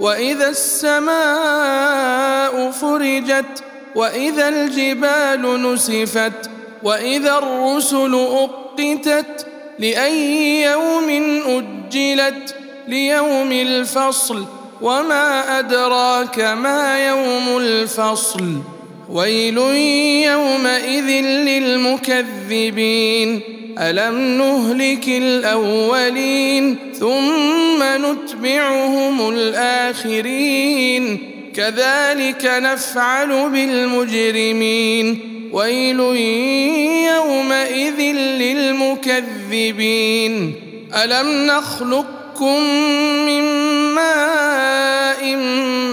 [0.00, 1.10] وإذا السماء
[2.70, 3.64] فرجت
[3.94, 6.50] وإذا الجبال نسفت
[6.82, 9.46] وإذا الرسل أقتت
[9.78, 11.10] لأي يوم
[11.46, 12.54] أجلت
[12.88, 14.44] ليوم الفصل
[14.80, 18.56] وما أدراك ما يوم الفصل.
[19.10, 19.58] ويل
[20.24, 21.10] يومئذ
[21.48, 23.42] للمكذبين.
[23.80, 31.18] ألم نهلك الأولين ثم نتبعهم الآخرين؟
[31.56, 35.26] كذلك نفعل بالمجرمين.
[35.52, 36.00] ويل
[37.14, 40.54] يومئذ للمكذبين.
[41.04, 42.60] ألم نخلقكم
[43.26, 43.42] من
[43.94, 45.36] ماء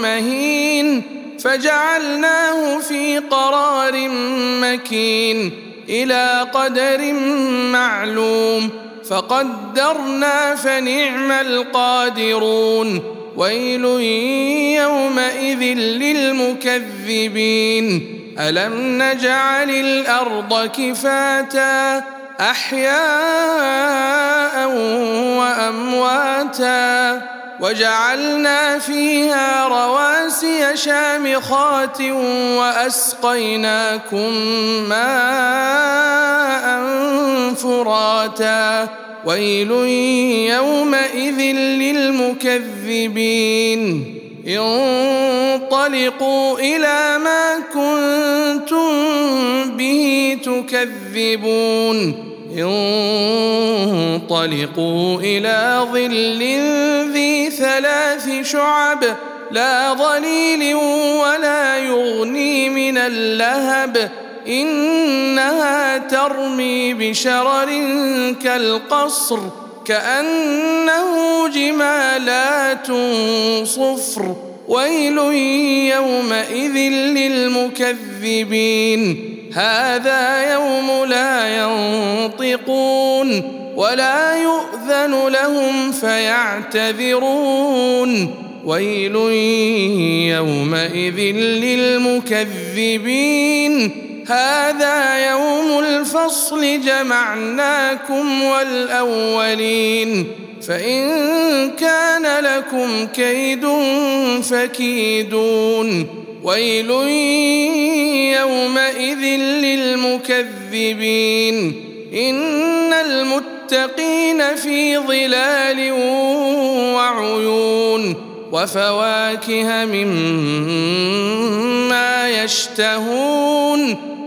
[0.02, 1.02] مهين؟
[1.44, 4.08] فجعلناه في قرار
[4.62, 5.67] مكين.
[5.88, 7.12] إلى قدر
[7.72, 8.70] معلوم
[9.10, 13.02] فقدرنا فنعم القادرون
[13.36, 13.84] ويل
[14.84, 15.62] يومئذ
[16.02, 17.86] للمكذبين.
[18.38, 22.04] ألم نجعل الأرض كفاتا
[22.40, 22.98] أحياء
[25.38, 27.22] وأمواتا
[27.60, 32.00] وجعلنا فيها رواسي شامخات
[32.58, 34.32] وأسقيناكم
[34.88, 35.67] ماء
[37.84, 38.88] فراتا
[39.24, 39.70] ويل
[40.50, 41.40] يومئذ
[41.82, 43.82] للمكذبين.
[44.46, 48.90] انطلقوا إلى ما كنتم
[49.76, 51.98] به تكذبون.
[54.18, 56.42] انطلقوا إلى ظل
[57.12, 59.04] ذي ثلاث شعب.
[59.50, 64.10] لا ظليل ولا يغني من اللهب.
[64.48, 67.70] إنها ترمي بشرر
[68.42, 69.38] كالقصر
[69.84, 72.86] كأنه جمالات
[73.66, 74.36] صفر
[74.68, 75.18] ويل
[75.94, 76.76] يومئذ
[77.18, 79.02] للمكذبين.
[79.54, 83.42] هذا يوم لا ينطقون
[83.76, 87.30] ولا يؤذن لهم فيعتذرون.
[88.64, 89.16] ويل
[90.36, 91.18] يومئذ
[92.76, 93.74] للمكذبين.
[94.30, 100.26] هذا يوم الفصل جمعناكم والأولين.
[100.68, 103.66] فإن كان لكم كيد
[104.42, 106.06] فكيدون.
[106.42, 106.90] ويل
[108.40, 109.22] يومئذ
[109.64, 111.56] للمكذبين.
[112.14, 115.92] إن المتقين في ظلال
[116.94, 118.14] وعيون.
[118.52, 120.88] وفواكه مما
[122.44, 124.17] يشتهون.